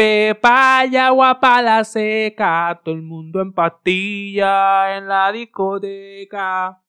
[0.00, 6.82] Pepa y agua para la seca, todo el mundo en pastilla en la discoteca.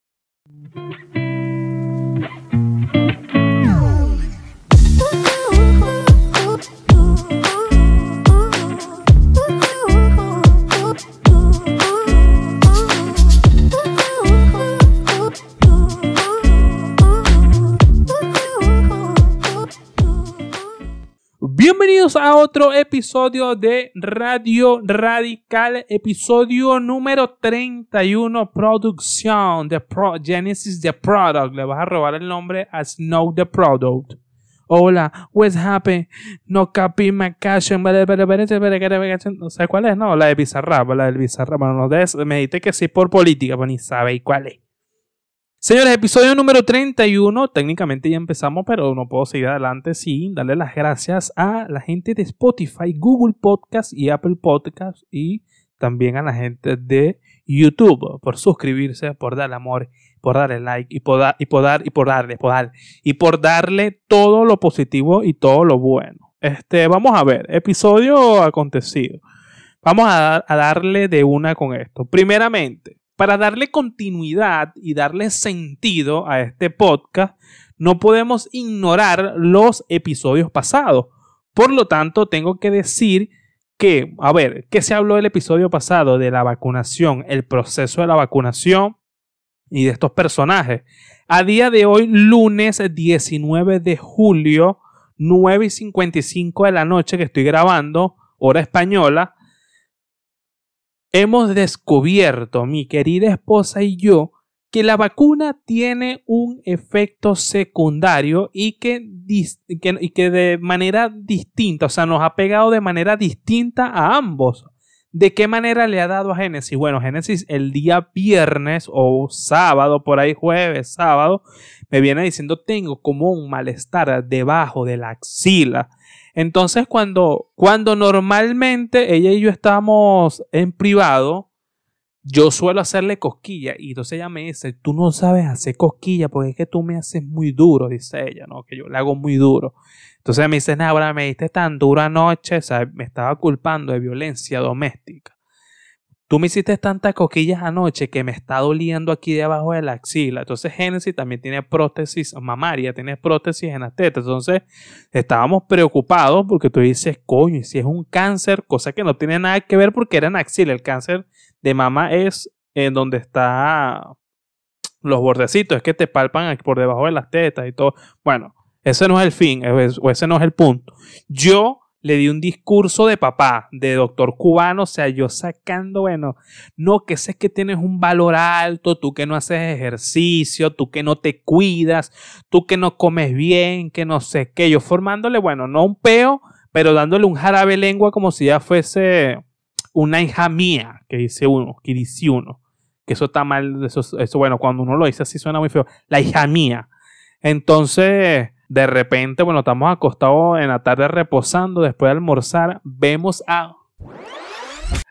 [21.72, 30.92] Bienvenidos a otro episodio de Radio Radical, episodio número 31, producción de Pro Genesis The
[30.92, 31.54] Product.
[31.54, 34.12] Le vas a robar el nombre a Snow The Product.
[34.66, 36.06] Hola, what's happening?
[36.44, 37.72] No copy my cash.
[37.72, 37.90] No
[39.48, 41.58] sé cuál es, no, la de Bizarrap, la del Bizarrap.
[41.58, 41.88] Bueno, no,
[42.26, 44.61] me dijiste que sí por política, pero ni sabe cuál es.
[45.64, 47.46] Señores, episodio número 31.
[47.46, 52.14] Técnicamente ya empezamos, pero no puedo seguir adelante sin darle las gracias a la gente
[52.14, 55.44] de Spotify, Google Podcast y Apple Podcast y
[55.78, 59.88] también a la gente de YouTube por suscribirse, por darle amor,
[60.20, 62.72] por darle like y por, dar, y por darle, por dar,
[63.04, 66.34] y por darle todo lo positivo y todo lo bueno.
[66.40, 69.20] Este, vamos a ver, episodio acontecido.
[69.80, 72.04] Vamos a darle de una con esto.
[72.04, 77.40] Primeramente, para darle continuidad y darle sentido a este podcast,
[77.78, 81.06] no podemos ignorar los episodios pasados.
[81.54, 83.30] Por lo tanto, tengo que decir
[83.78, 86.18] que, a ver, ¿qué se habló del episodio pasado?
[86.18, 88.96] De la vacunación, el proceso de la vacunación
[89.70, 90.82] y de estos personajes.
[91.28, 94.80] A día de hoy, lunes 19 de julio,
[95.16, 99.36] 9 y 55 de la noche que estoy grabando, hora española,
[101.12, 104.32] hemos descubierto, mi querida esposa y yo,
[104.70, 112.22] que la vacuna tiene un efecto secundario y que, de manera distinta, o sea, nos
[112.22, 114.64] ha pegado de manera distinta a ambos.
[115.14, 116.78] ¿De qué manera le ha dado a Génesis?
[116.78, 121.42] Bueno, Génesis el día viernes o sábado, por ahí jueves, sábado,
[121.90, 125.90] me viene diciendo tengo como un malestar debajo de la axila
[126.34, 131.50] entonces, cuando, cuando normalmente ella y yo estamos en privado,
[132.22, 136.50] yo suelo hacerle cosquilla y entonces ella me dice, tú no sabes hacer cosquilla porque
[136.50, 138.62] es que tú me haces muy duro, dice ella, ¿no?
[138.62, 139.74] Que yo le hago muy duro.
[140.18, 143.98] Entonces me dice, Nabra, me diste tan duro anoche, o sea, me estaba culpando de
[143.98, 145.31] violencia doméstica.
[146.32, 150.40] Tú me hiciste tantas coquillas anoche que me está doliendo aquí debajo de la axila.
[150.40, 154.24] Entonces Génesis también tiene prótesis mamaria, tiene prótesis en las tetas.
[154.24, 154.62] Entonces
[155.10, 159.38] estábamos preocupados porque tú dices, coño, y si es un cáncer, cosa que no tiene
[159.40, 160.72] nada que ver porque era en axila.
[160.72, 161.26] El cáncer
[161.60, 164.02] de mama es en donde está
[165.02, 167.92] los bordecitos, es que te palpan por debajo de las tetas y todo.
[168.24, 168.54] Bueno,
[168.84, 170.94] ese no es el fin, o ese no es el punto.
[171.28, 176.36] Yo le di un discurso de papá, de doctor cubano, o sea, yo sacando, bueno,
[176.76, 181.04] no, que sé que tienes un valor alto, tú que no haces ejercicio, tú que
[181.04, 182.12] no te cuidas,
[182.50, 186.42] tú que no comes bien, que no sé qué, yo formándole, bueno, no un peo,
[186.72, 189.38] pero dándole un jarabe lengua como si ya fuese
[189.92, 192.60] una hija mía, que dice uno, que dice uno,
[193.06, 195.86] que eso está mal, eso, eso bueno, cuando uno lo dice así suena muy feo,
[196.08, 196.88] la hija mía.
[197.40, 203.76] Entonces, de repente, bueno, estamos acostados en la tarde reposando, después de almorzar, vemos a...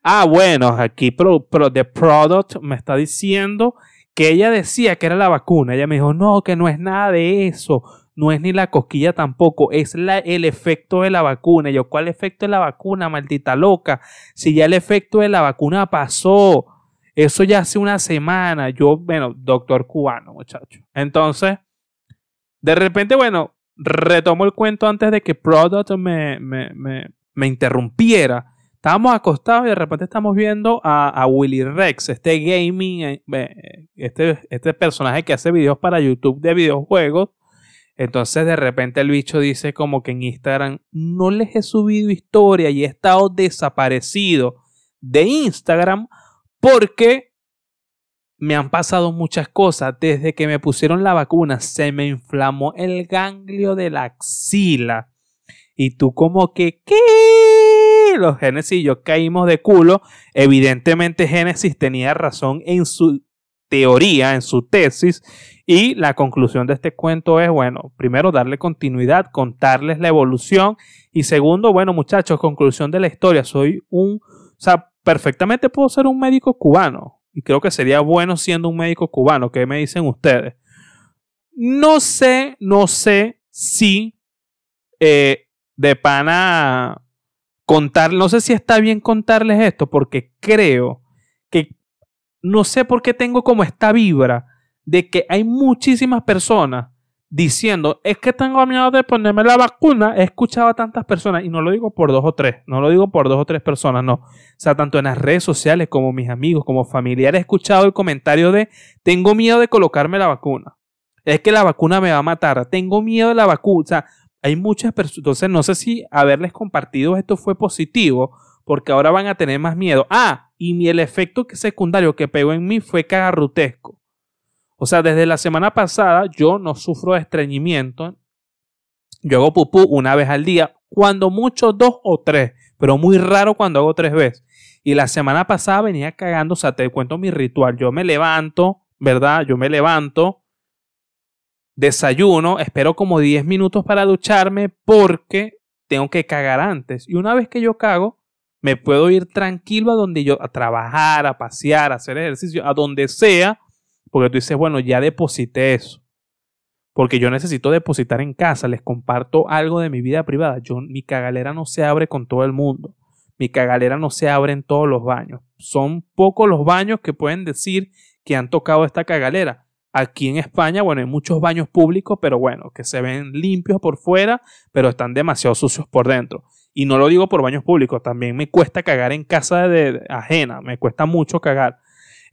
[0.02, 3.76] Ah, bueno, aquí pro, The Product me está diciendo
[4.16, 5.76] que ella decía que era la vacuna.
[5.76, 7.84] Ella me dijo, no, que no es nada de eso.
[8.16, 11.70] No es ni la cosquilla tampoco, es la, el efecto de la vacuna.
[11.70, 14.02] yo, ¿cuál efecto de la vacuna, maldita loca?
[14.34, 16.66] Si ya el efecto de la vacuna pasó,
[17.14, 18.72] eso ya hace una semana.
[18.72, 20.80] Yo, bueno, doctor cubano, muchacho.
[20.96, 21.60] Entonces,
[22.62, 28.54] de repente, bueno, retomo el cuento antes de que Product me, me, interrumpiera.
[28.76, 34.74] Estábamos acostados y de repente estamos viendo a, Willy Rex, este gaming, eh, este, este
[34.74, 37.30] personaje que hace videos para YouTube de videojuegos.
[37.96, 42.72] Entonces de repente el bicho dice como que en Instagram no les he subido historia
[42.72, 44.56] y he estado desaparecido
[45.02, 46.08] de Instagram
[46.60, 47.31] porque
[48.42, 49.96] me han pasado muchas cosas.
[50.02, 55.10] Desde que me pusieron la vacuna, se me inflamó el ganglio de la axila.
[55.76, 58.18] Y tú como que, ¿qué?
[58.18, 60.02] Los Génesis y yo caímos de culo.
[60.34, 63.24] Evidentemente Génesis tenía razón en su
[63.70, 65.22] teoría, en su tesis.
[65.68, 70.78] Y la conclusión de este cuento es, bueno, primero darle continuidad, contarles la evolución.
[71.12, 73.44] Y segundo, bueno muchachos, conclusión de la historia.
[73.44, 78.38] Soy un, o sea, perfectamente puedo ser un médico cubano y creo que sería bueno
[78.38, 79.52] siendo un médico cubano.
[79.52, 80.56] ¿Qué me dicen ustedes?
[81.54, 84.20] No sé, no sé si
[85.00, 87.02] eh, de pana
[87.66, 91.02] contar, no sé si está bien contarles esto, porque creo
[91.50, 91.76] que
[92.42, 94.46] no sé por qué tengo como esta vibra
[94.84, 96.91] de que hay muchísimas personas
[97.32, 100.14] diciendo, es que tengo miedo de ponerme la vacuna.
[100.18, 102.90] He escuchado a tantas personas, y no lo digo por dos o tres, no lo
[102.90, 104.16] digo por dos o tres personas, no.
[104.16, 107.94] O sea, tanto en las redes sociales como mis amigos, como familiares, he escuchado el
[107.94, 108.70] comentario de,
[109.02, 110.76] tengo miedo de colocarme la vacuna.
[111.24, 113.84] Es que la vacuna me va a matar, tengo miedo de la vacuna.
[113.84, 114.06] O sea,
[114.44, 118.36] hay muchas personas, entonces no sé si haberles compartido esto fue positivo,
[118.66, 120.06] porque ahora van a tener más miedo.
[120.10, 124.01] Ah, y el efecto secundario que pegó en mí fue cagarrutesco.
[124.84, 128.18] O sea, desde la semana pasada yo no sufro de estreñimiento.
[129.22, 133.54] Yo hago pupú una vez al día, cuando mucho dos o tres, pero muy raro
[133.54, 134.44] cuando hago tres veces.
[134.84, 137.78] Y la semana pasada venía cagando, o sea, te cuento mi ritual.
[137.78, 139.46] Yo me levanto, ¿verdad?
[139.48, 140.46] Yo me levanto,
[141.76, 147.08] desayuno, espero como 10 minutos para ducharme porque tengo que cagar antes.
[147.08, 148.18] Y una vez que yo cago,
[148.62, 152.74] me puedo ir tranquilo a donde yo, a trabajar, a pasear, a hacer ejercicio, a
[152.74, 153.60] donde sea,
[154.12, 156.04] porque tú dices, bueno, ya deposité eso.
[156.94, 160.60] Porque yo necesito depositar en casa, les comparto algo de mi vida privada.
[160.62, 162.96] Yo, mi cagalera no se abre con todo el mundo.
[163.38, 165.42] Mi cagalera no se abre en todos los baños.
[165.58, 167.92] Son pocos los baños que pueden decir
[168.26, 169.66] que han tocado esta cagalera.
[169.94, 173.98] Aquí en España, bueno, hay muchos baños públicos, pero bueno, que se ven limpios por
[173.98, 174.42] fuera,
[174.72, 176.44] pero están demasiado sucios por dentro.
[176.74, 180.62] Y no lo digo por baños públicos, también me cuesta cagar en casa de ajena,
[180.62, 181.80] me cuesta mucho cagar.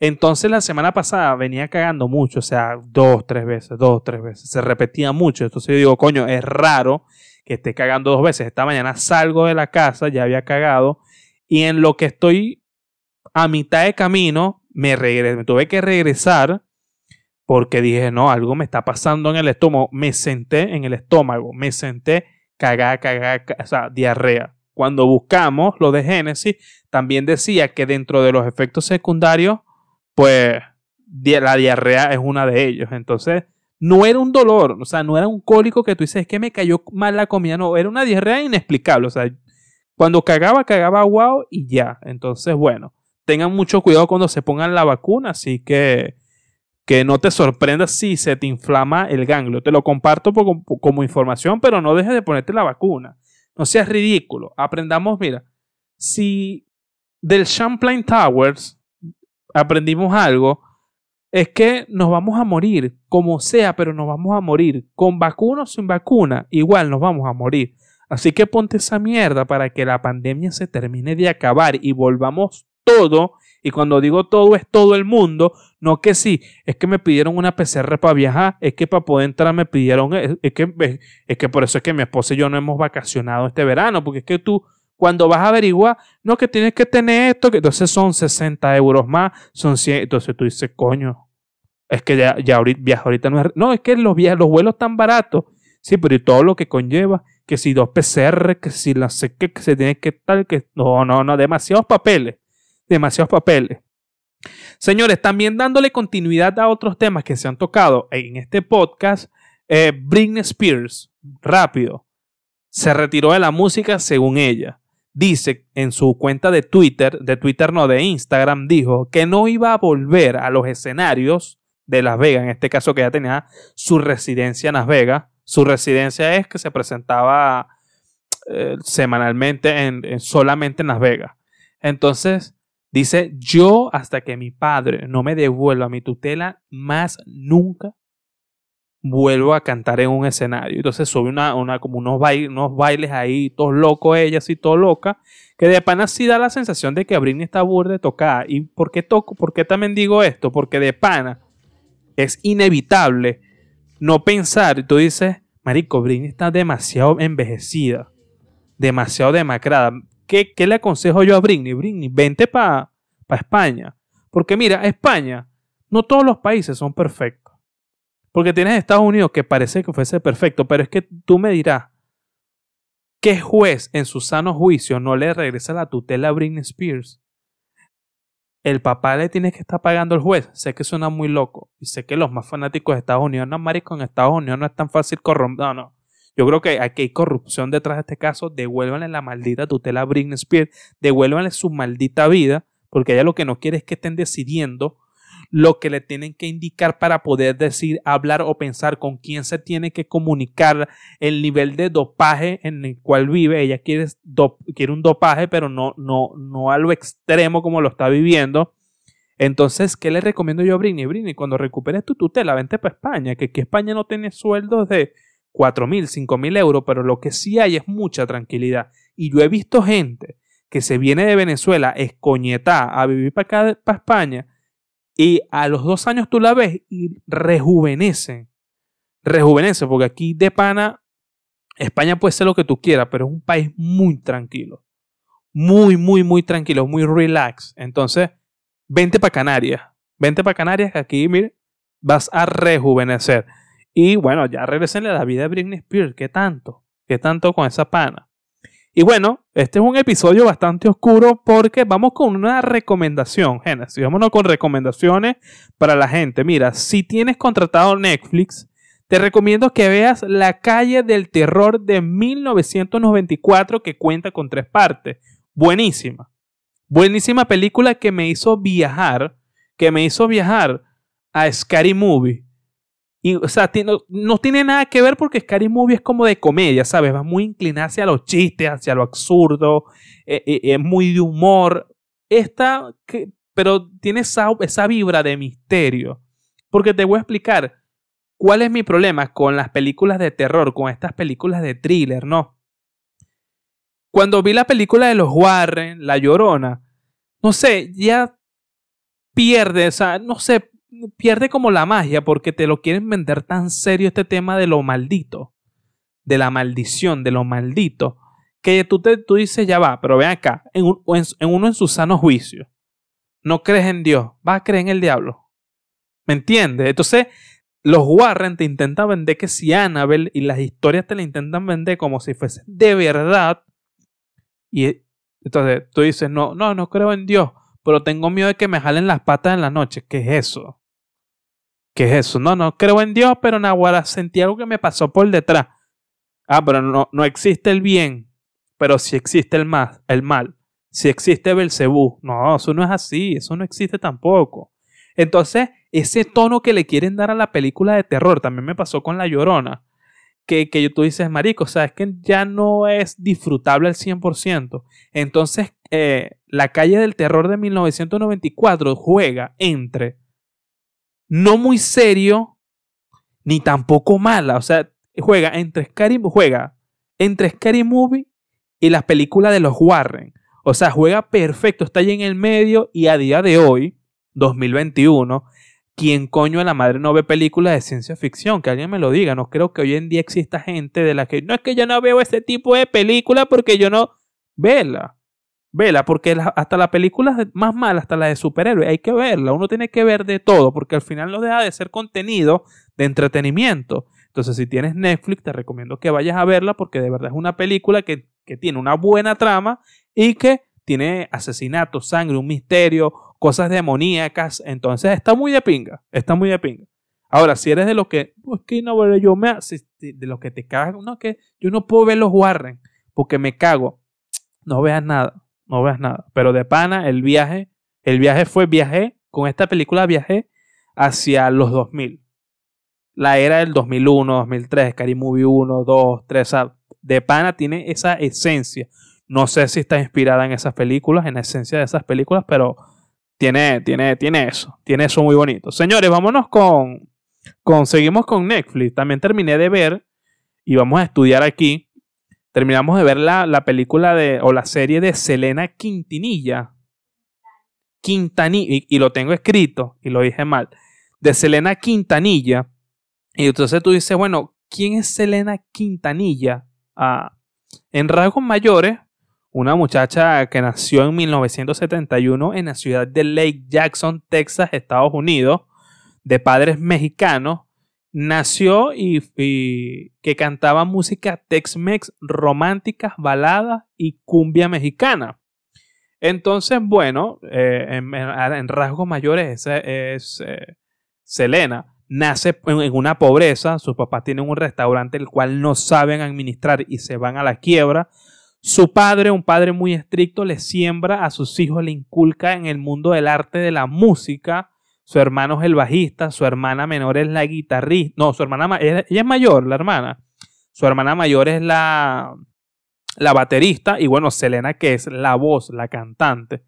[0.00, 4.49] Entonces la semana pasada venía cagando mucho, o sea, dos, tres veces, dos, tres veces,
[4.49, 5.45] se repetía mucho.
[5.45, 7.05] Entonces yo digo, coño, es raro
[7.45, 8.47] que esté cagando dos veces.
[8.47, 11.00] Esta mañana salgo de la casa, ya había cagado,
[11.49, 12.62] y en lo que estoy
[13.35, 16.62] a mitad de camino, me, me tuve que regresar
[17.47, 19.89] porque dije, no, algo me está pasando en el estómago.
[19.91, 22.27] Me senté en el estómago, me senté,
[22.59, 24.55] cagá, cagá, o sea, diarrea.
[24.75, 26.56] Cuando buscamos lo de Génesis,
[26.91, 29.61] también decía que dentro de los efectos secundarios
[30.19, 30.61] pues
[31.12, 32.88] la diarrea es una de ellos.
[32.91, 33.44] Entonces,
[33.79, 36.41] no era un dolor, o sea, no era un cólico que tú dices, es que
[36.41, 39.32] me cayó mal la comida, no, era una diarrea inexplicable, o sea,
[39.94, 42.00] cuando cagaba, cagaba wow y ya.
[42.03, 42.93] Entonces, bueno,
[43.26, 46.17] tengan mucho cuidado cuando se pongan la vacuna, así que
[46.85, 49.62] que no te sorprenda si se te inflama el ganglio.
[49.62, 53.19] Te lo comparto como información, pero no dejes de ponerte la vacuna.
[53.56, 54.53] No seas ridículo.
[54.56, 55.44] Aprendamos, mira,
[55.97, 56.67] si
[57.21, 58.78] del Champlain Towers
[59.61, 60.61] aprendimos algo,
[61.31, 64.87] es que nos vamos a morir, como sea, pero nos vamos a morir.
[64.95, 67.75] Con vacuna o sin vacuna, igual nos vamos a morir.
[68.09, 72.67] Así que ponte esa mierda para que la pandemia se termine de acabar y volvamos
[72.85, 73.33] todo.
[73.63, 77.37] Y cuando digo todo es todo el mundo, no que sí, es que me pidieron
[77.37, 81.49] una PCR para viajar, es que para poder entrar me pidieron, es que, es que
[81.49, 84.25] por eso es que mi esposa y yo no hemos vacacionado este verano, porque es
[84.25, 84.65] que tú
[84.99, 89.06] cuando vas a averiguar, no, que tienes que tener esto, que entonces son 60 euros
[89.06, 91.29] más, son 100, entonces tú dices, coño,
[91.89, 94.49] es que ya, ya ahorita, viaja ahorita no es, no, es que los, viajes, los
[94.49, 95.45] vuelos están baratos,
[95.81, 99.37] sí, pero y todo lo que conlleva, que si dos PCR, que si la sé
[99.37, 102.35] que, que se tiene que tal, que no, no, no, demasiados papeles,
[102.89, 103.79] demasiados papeles.
[104.79, 109.33] Señores, también dándole continuidad a otros temas que se han tocado en este podcast,
[109.69, 112.05] eh, Britney Spears, rápido,
[112.69, 114.81] se retiró de la música según ella
[115.19, 119.73] dice en su cuenta de Twitter, de Twitter no, de Instagram, dijo que no iba
[119.73, 123.99] a volver a los escenarios de Las Vegas, en este caso que ya tenía su
[123.99, 125.25] residencia en Las Vegas.
[125.43, 127.66] Su residencia es que se presentaba
[128.49, 131.33] eh, semanalmente en, solamente en Las Vegas.
[131.81, 132.54] Entonces,
[132.93, 137.95] dice, yo hasta que mi padre no me devuelva mi tutela, más nunca
[139.02, 140.76] vuelvo a cantar en un escenario.
[140.76, 144.76] Entonces sube una, una como unos, bailes, unos bailes ahí, todos locos ella, así, todo
[144.76, 145.19] loca,
[145.57, 148.45] que de pana sí da la sensación de que Britney está burde tocada.
[148.47, 150.52] ¿Y por qué, toco, por qué también digo esto?
[150.52, 151.40] Porque de pana
[152.17, 153.40] es inevitable
[154.00, 158.11] no pensar, tú dices, marico, Britney está demasiado envejecida,
[158.76, 159.93] demasiado demacrada.
[160.26, 161.73] ¿Qué, qué le aconsejo yo a Britney?
[161.73, 162.93] Britney, vente para
[163.26, 163.97] pa España.
[164.31, 165.49] Porque mira, España,
[165.90, 167.48] no todos los países son perfectos.
[168.38, 171.87] Porque tienes Estados Unidos que parece que fuese perfecto, pero es que tú me dirás,
[173.21, 177.21] ¿qué juez en su sano juicio no le regresa la tutela a Britney Spears?
[178.62, 180.50] El papá le tiene que estar pagando al juez.
[180.52, 181.73] Sé que suena muy loco.
[181.80, 184.66] Y sé que los más fanáticos de Estados Unidos, no, marico, en Estados Unidos no
[184.66, 185.66] es tan fácil corromper.
[185.66, 185.97] No, no.
[186.37, 188.50] Yo creo que aquí hay corrupción detrás de este caso.
[188.50, 190.71] Devuélvanle la maldita tutela a Britney Spears.
[191.00, 192.66] Devuélvanle su maldita vida.
[192.88, 194.97] Porque ella lo que no quiere es que estén decidiendo
[195.50, 199.59] lo que le tienen que indicar para poder decir, hablar o pensar con quién se
[199.59, 200.88] tiene que comunicar,
[201.21, 203.62] el nivel de dopaje en el cual vive.
[203.62, 204.07] Ella quiere,
[204.93, 208.75] un dopaje, pero no, no, no a lo extremo como lo está viviendo.
[209.38, 211.07] Entonces, ¿qué le recomiendo yo a Britney?
[211.07, 215.12] Britney, cuando recuperes tu tutela, vente para España, que aquí España no tiene sueldos de
[215.52, 218.90] 4 mil, 5 mil euros, pero lo que sí hay es mucha tranquilidad.
[219.17, 220.37] Y yo he visto gente
[220.69, 224.47] que se viene de Venezuela escoñetá a vivir para acá, para España,
[225.21, 228.49] y a los dos años tú la ves y rejuvenecen.
[229.25, 231.03] Rejuvenece, porque aquí de pana,
[231.77, 234.85] España puede ser lo que tú quieras, pero es un país muy tranquilo.
[235.53, 237.75] Muy, muy, muy tranquilo, muy relax.
[237.77, 238.31] Entonces,
[238.87, 239.83] vente para Canarias.
[240.19, 241.57] Vente para Canarias, que aquí, mire,
[242.01, 243.45] vas a rejuvenecer.
[243.93, 246.15] Y bueno, ya regresen a la vida de Britney Spears.
[246.15, 246.85] ¿Qué tanto?
[247.09, 248.27] ¿Qué tanto con esa pana?
[248.99, 254.02] Y bueno, este es un episodio bastante oscuro porque vamos con una recomendación, Genesis.
[254.02, 255.37] Vámonos con recomendaciones
[255.78, 256.43] para la gente.
[256.43, 258.69] Mira, si tienes contratado Netflix,
[259.07, 265.19] te recomiendo que veas La calle del terror de 1994 que cuenta con tres partes.
[265.55, 266.33] Buenísima.
[266.88, 269.37] Buenísima película que me hizo viajar,
[269.76, 270.83] que me hizo viajar
[271.33, 272.48] a Scary Movie.
[273.21, 273.71] Y, o sea,
[274.09, 277.13] no, tiene nada que ver porque Scary Movie es como de comedia, ¿sabes?
[277.13, 279.85] Va muy inclinada hacia los chistes, hacia lo absurdo,
[280.25, 281.95] eh, eh, es muy de humor.
[282.29, 282.95] Esta,
[283.55, 286.23] pero tiene esa, esa vibra de misterio.
[286.71, 287.83] Porque te voy a explicar
[288.37, 292.57] cuál es mi problema con las películas de terror, con estas películas de thriller, ¿no?
[294.11, 296.83] Cuando vi la película de los Warren, La Llorona,
[297.43, 298.39] no sé, ya
[299.35, 300.71] pierde, o sea, no sé,
[301.16, 304.83] pierde como la magia porque te lo quieren vender tan serio este tema de lo
[304.83, 305.54] maldito,
[306.25, 308.16] de la maldición, de lo maldito,
[308.62, 311.88] que tú, te, tú dices, ya va, pero ven acá, en, en, uno en su
[311.88, 312.68] sano juicio,
[313.42, 315.45] no crees en Dios, vas a creer en el diablo.
[316.26, 316.88] ¿Me entiendes?
[316.88, 317.28] Entonces,
[317.83, 321.97] los Warren te intentan vender que si Annabelle y las historias te la intentan vender
[321.97, 323.62] como si fuese de verdad.
[324.71, 325.04] Y
[325.40, 327.52] entonces tú dices, no, no, no creo en Dios,
[327.83, 330.04] pero tengo miedo de que me jalen las patas en la noche.
[330.07, 330.77] ¿Qué es eso?
[331.99, 332.38] ¿Qué es eso?
[332.38, 335.67] No, no creo en Dios, pero Nahuara sentí algo que me pasó por detrás.
[336.47, 338.31] Ah, pero no, no existe el bien,
[338.76, 340.55] pero sí existe el mal, el mal.
[340.93, 342.21] Si existe Belcebú.
[342.23, 344.71] No, eso no es así, eso no existe tampoco.
[345.17, 349.02] Entonces, ese tono que le quieren dar a la película de terror también me pasó
[349.02, 349.83] con La Llorona.
[350.47, 354.85] Que, que tú dices, marico, o sea, es que ya no es disfrutable al 100%.
[355.12, 360.17] Entonces, eh, La calle del terror de 1994 juega entre
[361.28, 362.58] no muy serio,
[363.44, 364.56] ni tampoco mala.
[364.56, 366.76] O sea, juega entre Scary, juega
[367.18, 368.26] entre Scary Movie
[368.80, 370.32] y las películas de los Warren.
[370.64, 373.99] O sea, juega perfecto, está ahí en el medio y a día de hoy,
[374.35, 375.44] 2021,
[375.94, 378.62] ¿quién coño a la madre no ve películas de ciencia ficción?
[378.62, 379.35] Que alguien me lo diga.
[379.35, 381.87] No creo que hoy en día exista gente de la que no es que yo
[381.87, 384.11] no veo ese tipo de película porque yo no.
[384.56, 385.18] Vela.
[385.71, 389.53] Vela, porque hasta la película más mala, hasta la de superhéroes, hay que verla.
[389.53, 392.65] Uno tiene que ver de todo, porque al final no deja de ser contenido
[392.97, 394.07] de entretenimiento.
[394.29, 397.57] Entonces, si tienes Netflix, te recomiendo que vayas a verla, porque de verdad es una
[397.57, 399.81] película que, que tiene una buena trama
[400.15, 404.63] y que tiene asesinatos, sangre, un misterio, cosas demoníacas.
[404.65, 406.03] Entonces, está muy de pinga.
[406.11, 406.85] Está muy de pinga.
[407.29, 409.59] Ahora, si eres de los que, pues que no, yo me,
[410.01, 412.81] de los que te cagan, no, que yo no puedo ver los Warren,
[413.13, 414.01] porque me cago.
[414.65, 416.27] No veas nada no veas nada.
[416.33, 417.69] Pero de pana, el viaje,
[418.03, 420.49] el viaje fue, viaje, con esta película viajé
[420.97, 422.23] hacia los 2000.
[423.15, 426.55] La era del 2001, 2003, Scary Movie 1, 2, 3,
[427.03, 428.89] de pana tiene esa esencia.
[429.27, 432.77] No sé si está inspirada en esas películas, en la esencia de esas películas, pero
[433.37, 435.71] tiene, tiene, tiene eso, tiene eso muy bonito.
[435.71, 437.09] Señores, vámonos con,
[437.63, 438.95] con, seguimos con Netflix.
[438.95, 440.07] También terminé de ver
[440.65, 441.88] y vamos a estudiar aquí
[442.59, 446.75] terminamos de ver la, película de, o la serie de Selena Quintanilla.
[448.00, 450.69] Quintanilla, y, lo tengo escrito, y lo dije mal,
[451.21, 452.69] de Selena Quintanilla.
[453.35, 456.67] Y entonces tú dices, bueno, ¿quién es Selena Quintanilla?
[456.97, 457.38] Ah,
[457.93, 458.99] en rasgos mayores,
[459.53, 465.61] una muchacha que nació en 1971 en la ciudad de Lake Jackson, Texas, Estados Unidos,
[466.25, 467.68] de padres mexicanos,
[468.19, 469.21] nació y,
[470.21, 475.39] que cantaba música Tex-Mex, románticas, baladas y cumbia mexicana.
[476.21, 480.77] Entonces, bueno, eh, en, rasgos mayores es, eh,
[481.23, 481.95] Selena.
[482.09, 486.99] Nace en, una pobreza, sus papás tienen un restaurante el cual no saben administrar y
[486.99, 488.09] se van a la quiebra.
[488.61, 492.79] Su padre, un padre muy estricto, le siembra a sus hijos, le inculca en el
[492.79, 494.71] mundo del arte de la música,
[495.09, 499.05] su hermano es el bajista, su hermana menor es la guitarrista, no, su hermana, ella
[499.09, 500.23] es mayor, la hermana,
[500.71, 502.35] su hermana mayor es la,
[503.17, 506.62] la baterista y bueno, Selena que es la voz, la cantante.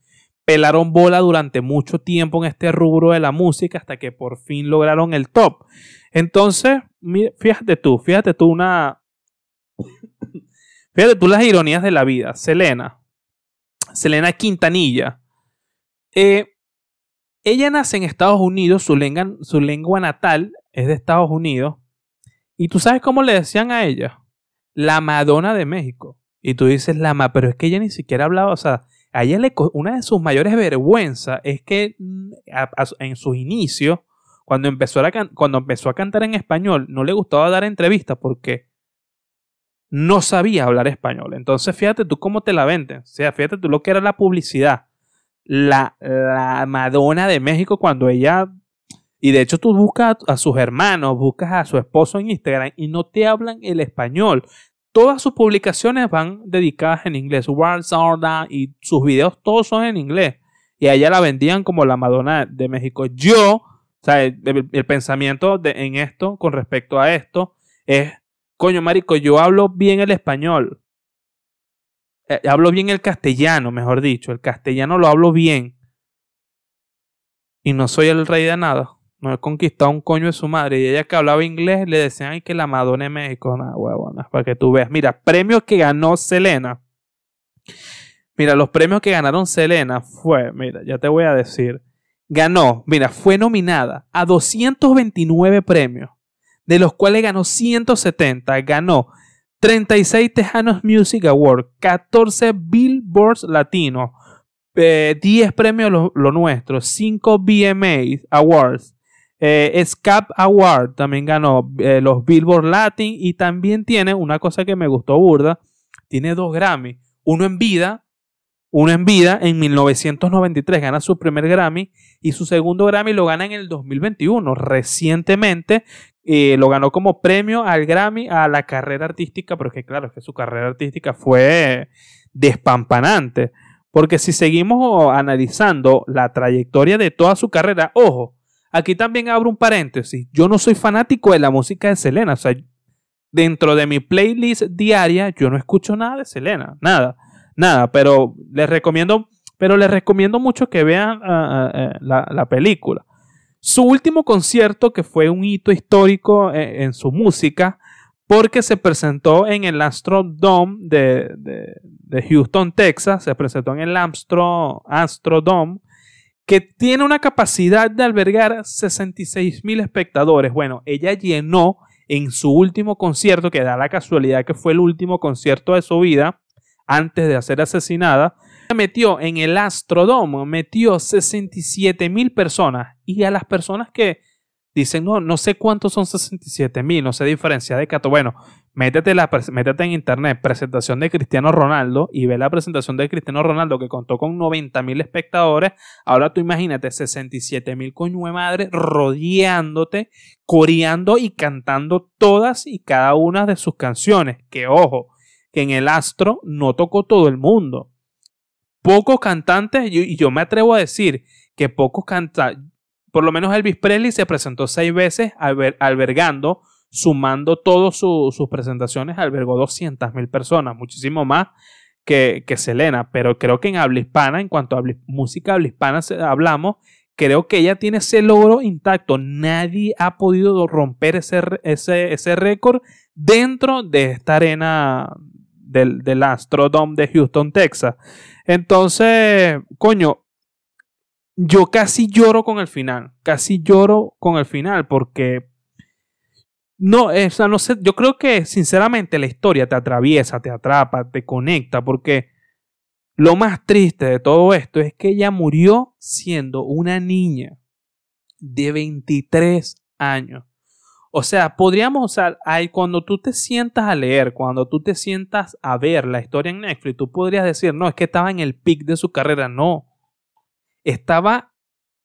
[0.46, 4.70] Pelaron bola durante mucho tiempo en este rubro de la música hasta que por fin
[4.70, 5.66] lograron el top.
[6.10, 6.80] Entonces,
[7.38, 9.02] fíjate tú, fíjate tú una...
[10.94, 12.34] Fíjate tú las ironías de la vida.
[12.34, 13.02] Selena,
[13.92, 15.20] Selena Quintanilla.
[16.14, 16.46] Eh,
[17.44, 21.76] ella nace en Estados Unidos, su lengua, su lengua natal es de Estados Unidos.
[22.56, 24.20] ¿Y tú sabes cómo le decían a ella?
[24.74, 26.18] La Madonna de México.
[26.42, 28.82] Y tú dices, Lama, pero es que ella ni siquiera hablaba, o sea,
[29.12, 32.32] a ella le, una de sus mayores vergüenzas es que mm,
[32.98, 34.00] en sus inicios,
[34.44, 38.68] cuando empezó, a, cuando empezó a cantar en español, no le gustaba dar entrevistas porque
[39.90, 41.34] no sabía hablar español.
[41.34, 42.98] Entonces, fíjate tú cómo te la venden.
[42.98, 44.86] O sea, fíjate tú lo que era la publicidad.
[45.52, 48.52] La, la Madonna de México cuando ella...
[49.22, 52.88] Y de hecho tú buscas a, sus hermanos, buscas a su esposo en Instagram y
[52.88, 54.44] no te hablan el español
[54.92, 57.46] todas sus publicaciones van dedicadas en inglés.
[58.48, 60.36] Y sus videos todos son en inglés.
[60.78, 63.06] Y a ella la vendían como la Madonna de México.
[63.06, 63.68] Yo, o
[64.02, 67.54] sea, el, pensamiento de, en esto, con respecto a esto,
[67.86, 68.12] es,
[68.56, 70.80] coño, marico, yo hablo bien el español.
[72.30, 74.32] Eh, hablo bien el castellano, mejor dicho.
[74.32, 75.76] El castellano lo hablo bien.
[77.62, 80.80] Y no soy el rey de nada no he conquistado un coño de su madre.
[80.80, 83.56] Y ella que hablaba inglés le decían que la Madonna de México.
[83.56, 84.90] Nada, huevona, para que tú veas.
[84.90, 86.80] Mira, premios que ganó Selena.
[88.36, 91.82] Mira, los premios que ganaron Selena fue, mira, ya te voy a decir.
[92.28, 96.10] Ganó, mira, fue nominada a 229 premios,
[96.64, 98.60] de los cuales ganó 170.
[98.62, 99.08] Ganó
[99.60, 104.10] 36 Tejanos Music Awards, 14 Billboards Latinos,
[104.74, 108.96] 10 eh, premios lo, lo, nuestro, 5 BMA Awards,
[109.38, 114.76] eh, SCAP Award también ganó eh, los Billboard Latin y también tiene una cosa que
[114.76, 115.60] me gustó burda,
[116.08, 118.04] tiene dos Grammy, uno en vida,
[118.70, 123.44] uno en vida en 1993 gana su primer Grammy y su segundo Grammy lo gana
[123.44, 125.84] en el 2021, recientemente
[126.24, 130.12] eh, lo ganó como premio al Grammy a la carrera artística, pero es que claro,
[130.12, 131.88] que su carrera artística fue
[132.32, 133.52] despampanante,
[133.90, 138.36] porque si seguimos analizando la trayectoria de toda su carrera, ojo,
[138.72, 140.28] Aquí también abro un paréntesis.
[140.32, 142.34] Yo no soy fanático de la música de Selena.
[142.34, 142.54] O sea,
[143.32, 146.76] dentro de mi playlist diaria, yo no escucho nada de Selena.
[146.80, 147.16] Nada.
[147.60, 147.92] Nada.
[147.92, 153.04] Pero les recomiendo, pero les recomiendo mucho que vean ah, ah, eh, la, película.
[153.60, 157.78] Su último concierto, que fue un hito histórico eh, en, su música,
[158.26, 163.24] porque se presentó en el Astrodome de, de, Houston, Texas.
[163.24, 165.80] Se presentó en el Astro, Astrodome
[166.46, 170.52] que tiene una capacidad de albergar 66 mil espectadores.
[170.52, 171.76] Bueno, ella llenó
[172.08, 176.00] en su último concierto, que da la casualidad que fue el último concierto de su
[176.00, 176.40] vida,
[176.90, 178.34] antes de ser asesinada,
[178.74, 182.96] metió en el Astrodome, metió 67 mil personas.
[183.04, 184.18] Y a las personas que
[184.74, 188.10] dicen, no, no sé cuántos son 67 mil, no sé diferencia de cato.
[188.10, 188.34] Bueno,
[188.72, 193.44] métete, la, métete en internet, presentación de Cristiano Ronaldo, y ve la presentación de Cristiano
[193.44, 195.70] Ronaldo que contó con 90 mil espectadores.
[196.04, 200.10] Ahora tú imagínate 67 mil coño de madre rodeándote,
[200.44, 204.38] coreando y cantando todas y cada una de sus canciones.
[204.50, 205.06] Que ojo,
[205.52, 207.90] en el Astro no tocó todo el mundo.
[208.82, 212.64] Pocos cantantes, y yo me atrevo a decir que pocos cantantes,
[213.12, 219.58] por lo menos Elvis Presley se presentó seis veces albergando, sumando todas sus presentaciones, albergó
[219.58, 221.48] 200 mil personas, muchísimo más
[222.04, 226.00] que, que, Selena, pero creo que en habla hispana, en cuanto a música habla hispana
[226.20, 226.76] hablamos,
[227.16, 229.18] creo que ella tiene ese logro intacto.
[229.18, 232.80] Nadie ha podido romper ese, ese, ese récord
[233.14, 235.14] dentro de esta arena
[235.70, 237.94] del, del Astrodome de Houston, Texas.
[238.44, 240.24] Entonces, coño,
[241.36, 245.48] yo casi lloro con el final, casi lloro con el final porque
[246.76, 251.10] no, o sea, no sé, yo creo que sinceramente la historia te atraviesa, te atrapa,
[251.10, 252.30] te conecta porque
[253.16, 257.58] lo más triste de todo esto es que ella murió siendo una niña
[258.38, 260.44] de 23 años.
[261.12, 262.38] O sea, podríamos, o sea,
[262.70, 266.60] cuando tú te sientas a leer, cuando tú te sientas a ver la historia en
[266.60, 269.48] Netflix, tú podrías decir, no, es que estaba en el pic de su carrera.
[269.48, 269.86] No,
[270.84, 271.52] estaba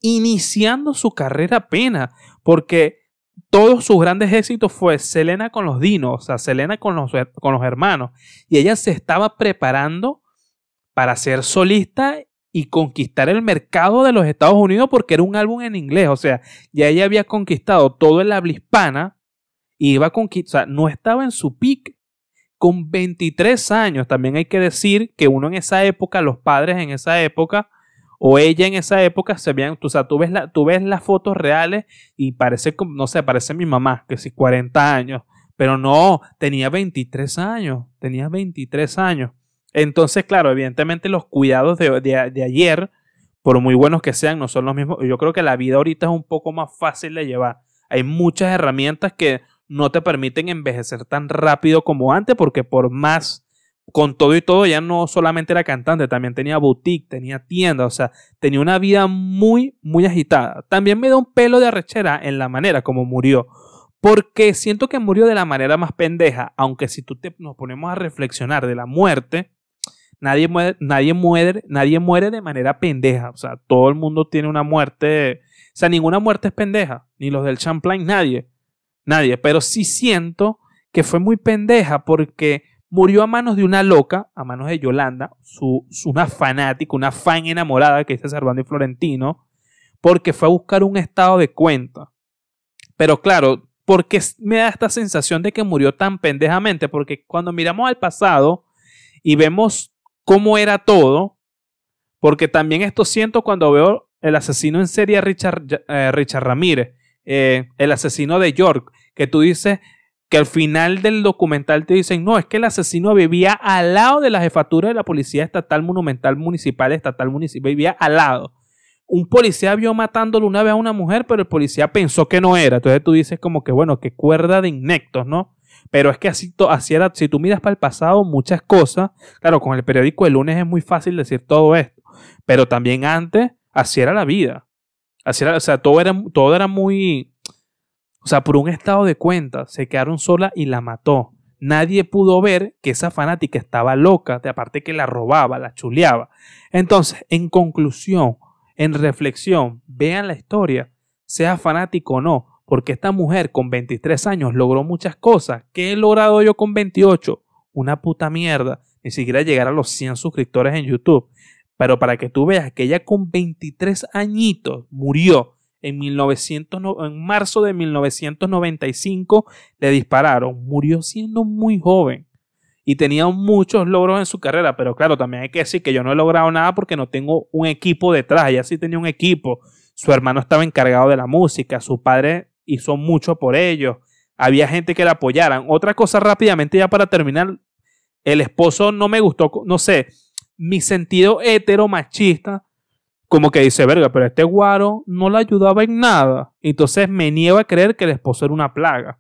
[0.01, 2.09] iniciando su carrera apenas,
[2.43, 2.99] porque
[3.49, 7.53] todos sus grandes éxitos fue Selena con los dinos, o sea, Selena con los, con
[7.53, 8.11] los hermanos,
[8.49, 10.23] y ella se estaba preparando
[10.93, 12.17] para ser solista
[12.57, 16.07] y conquistar el mercado de los Estados Unidos porque era un álbum en inglés.
[16.07, 16.39] O sea,
[16.71, 19.17] ya ella había conquistado todo el habla hispana
[19.77, 21.97] y iba a conquistar, o sea, no estaba en su pick.
[22.57, 26.91] Con 23 años, también hay que decir que uno en esa época, los padres en
[26.91, 27.69] esa época,
[28.19, 31.03] o ella en esa época se veían, o sea, tú ves, la, tú ves las
[31.03, 31.83] fotos reales
[32.15, 35.23] y parece, no sé, parece mi mamá, que sí, 40 años,
[35.57, 39.31] pero no, tenía 23 años, tenía 23 años.
[39.75, 42.91] Entonces, claro, evidentemente los cuidados de, de, ayer,
[43.41, 44.99] por muy buenos que sean, no son los mismos.
[45.03, 47.59] Yo creo que la vida ahorita es un poco más fácil de llevar.
[47.89, 53.45] Hay muchas herramientas que no te permiten envejecer tan rápido como antes, porque por más,
[53.91, 57.89] con todo y todo, ya no solamente era cantante, también tenía boutique, tenía tienda, o
[57.89, 60.65] sea, tenía una vida muy, muy agitada.
[60.69, 63.47] También me da un pelo de arrechera en la manera como murió,
[63.99, 67.91] porque siento que murió de la manera más pendeja, aunque si tú te, nos ponemos
[67.91, 69.51] a reflexionar de la muerte,
[70.25, 73.29] Nadie muere, nadie muere, nadie muere de manera pendeja.
[73.29, 75.41] O sea, todo el mundo tiene una muerte.
[75.67, 77.05] O sea, ninguna muerte es pendeja.
[77.19, 78.49] Ni los del Champlain, nadie.
[79.05, 79.38] Nadie.
[79.38, 80.57] Pero sí siento
[80.91, 85.29] que fue muy pendeja porque murió a manos de una loca, a manos de Yolanda,
[85.43, 89.45] su, una fanática, una fan enamorada que dice Servando y Florentino,
[90.01, 92.11] porque fue a buscar un estado de cuenta.
[92.97, 96.89] Pero claro, ¿por qué me da esta sensación de que murió tan pendejamente?
[96.89, 98.65] Porque cuando miramos al pasado
[99.21, 99.94] y vemos
[100.25, 101.38] cómo era todo,
[102.19, 107.69] porque también esto siento cuando veo el asesino en serie Richard, eh, Richard Ramírez, eh,
[107.77, 109.79] el asesino de York, que tú dices
[110.27, 114.19] que al final del documental te dicen, no, es que el asesino vivía al lado
[114.19, 118.53] de la jefatura de la Policía Estatal Monumental Municipal, Estatal Municipal, vivía al lado.
[119.07, 122.57] Un policía vio matándole una vez a una mujer, pero el policía pensó que no
[122.57, 122.77] era.
[122.77, 125.54] Entonces tú dices como que, bueno, qué cuerda de inectos, ¿no?
[125.91, 126.53] Pero es que así,
[126.89, 130.57] era, si tú miras para el pasado, muchas cosas, claro, con el periódico el lunes
[130.57, 132.01] es muy fácil decir todo esto,
[132.45, 134.65] pero también antes, así era la vida.
[135.23, 137.33] Así era, o sea, todo era, todo era muy,
[138.25, 141.33] o sea, por un estado de cuenta, se quedaron sola y la mató.
[141.59, 146.29] Nadie pudo ver que esa fanática estaba loca, de aparte que la robaba, la chuleaba.
[146.71, 148.37] Entonces, en conclusión,
[148.75, 150.91] en reflexión, vean la historia,
[151.25, 155.63] sea fanático o no, porque esta mujer con 23 años logró muchas cosas.
[155.71, 157.43] ¿Qué he logrado yo con 28?
[157.73, 158.82] Una puta mierda.
[159.04, 161.30] Ni siquiera llegar a los 100 suscriptores en YouTube.
[161.78, 167.62] Pero para que tú veas que ella con 23 añitos murió en, 1900, en marzo
[167.62, 169.45] de 1995,
[169.78, 170.65] le dispararon.
[170.65, 172.25] Murió siendo muy joven
[172.84, 176.04] y tenía muchos logros en su carrera, pero claro, también hay que decir que yo
[176.04, 179.60] no he logrado nada porque no tengo un equipo detrás, ella sí tenía un equipo,
[179.95, 183.97] su hermano estaba encargado de la música, su padre hizo mucho por ellos.
[184.38, 185.65] Había gente que la apoyaran.
[185.67, 187.60] Otra cosa rápidamente ya para terminar,
[188.23, 190.08] el esposo no me gustó, no sé,
[190.58, 192.65] mi sentido hetero machista,
[193.28, 196.54] como que dice, verga, pero este guaro no la ayudaba en nada.
[196.62, 199.19] Entonces me niego a creer que el esposo era una plaga.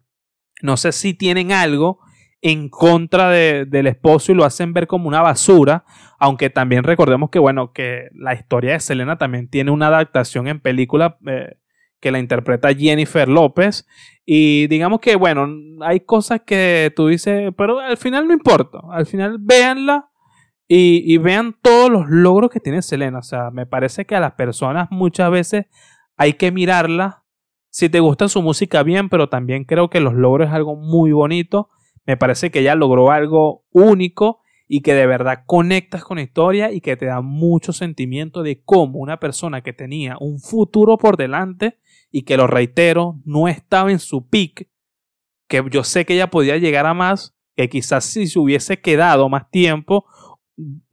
[0.61, 1.99] No sé si tienen algo
[2.41, 5.83] en contra del esposo y lo hacen ver como una basura,
[6.19, 10.59] aunque también recordemos que, bueno, que la historia de Selena también tiene una adaptación en
[10.59, 11.57] película eh,
[12.05, 13.87] que la interpreta Jennifer López.
[14.27, 15.47] Y digamos que, bueno,
[15.81, 18.77] hay cosas que tú dices, pero al final no importa.
[18.91, 20.11] Al final véanla
[20.67, 23.17] y, vean todos los logros que tiene Selena.
[23.17, 25.65] O sea, me parece que a las personas muchas veces
[26.15, 27.23] hay que mirarla.
[27.71, 31.11] Si te gusta su música, bien, pero también creo que los logros es algo muy
[31.11, 31.71] bonito.
[32.05, 36.71] Me parece que ella logró algo único y que de verdad conectas con la historia
[36.71, 41.17] y que te da mucho sentimiento de cómo una persona que tenía un futuro por
[41.17, 41.79] delante
[42.15, 44.69] y que lo reitero, no estaba en su pick,
[45.49, 49.27] que yo sé que ella podía llegar a más, que quizás si se hubiese quedado
[49.27, 50.05] más tiempo,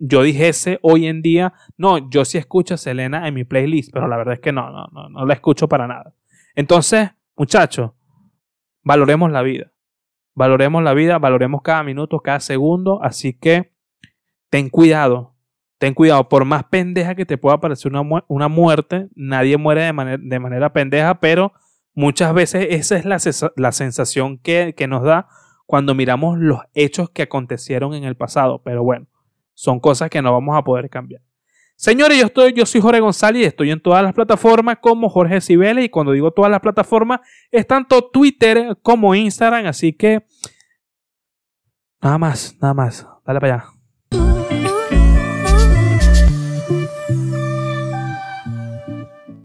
[0.01, 4.09] yo dijese hoy en día, no, yo sí escucho a Selena en mi playlist, pero
[4.09, 6.13] la verdad es que no, no, no, no la escucho para nada.
[6.57, 7.93] Entonces, muchachos,
[8.83, 9.73] valoremos la vida.
[10.35, 13.71] Valoremos la vida, valoremos cada minuto, cada segundo, así que
[14.51, 15.37] ten cuidado,
[15.83, 19.93] ten cuidado, por más pendeja que te pueda parecer una, una muerte, nadie muere de,
[19.93, 21.55] manera, de manera pendeja, pero
[21.93, 23.19] muchas veces esa es la,
[23.57, 25.27] la sensación que, que, nos da
[25.67, 28.63] cuando miramos los hechos que acontecieron en el pasado.
[28.63, 29.09] Pero bueno,
[29.55, 31.21] son cosas que no vamos a poder cambiar.
[31.75, 35.41] Señores, yo, estoy, yo soy Jorge González y estoy en todas las plataformas como Jorge
[35.41, 35.87] Cibeles.
[35.87, 39.67] Y cuando digo todas las plataformas, es tanto Twitter como Instagram.
[39.67, 40.25] Así que
[42.01, 43.05] nada más, nada más.
[43.27, 43.82] Dale para allá.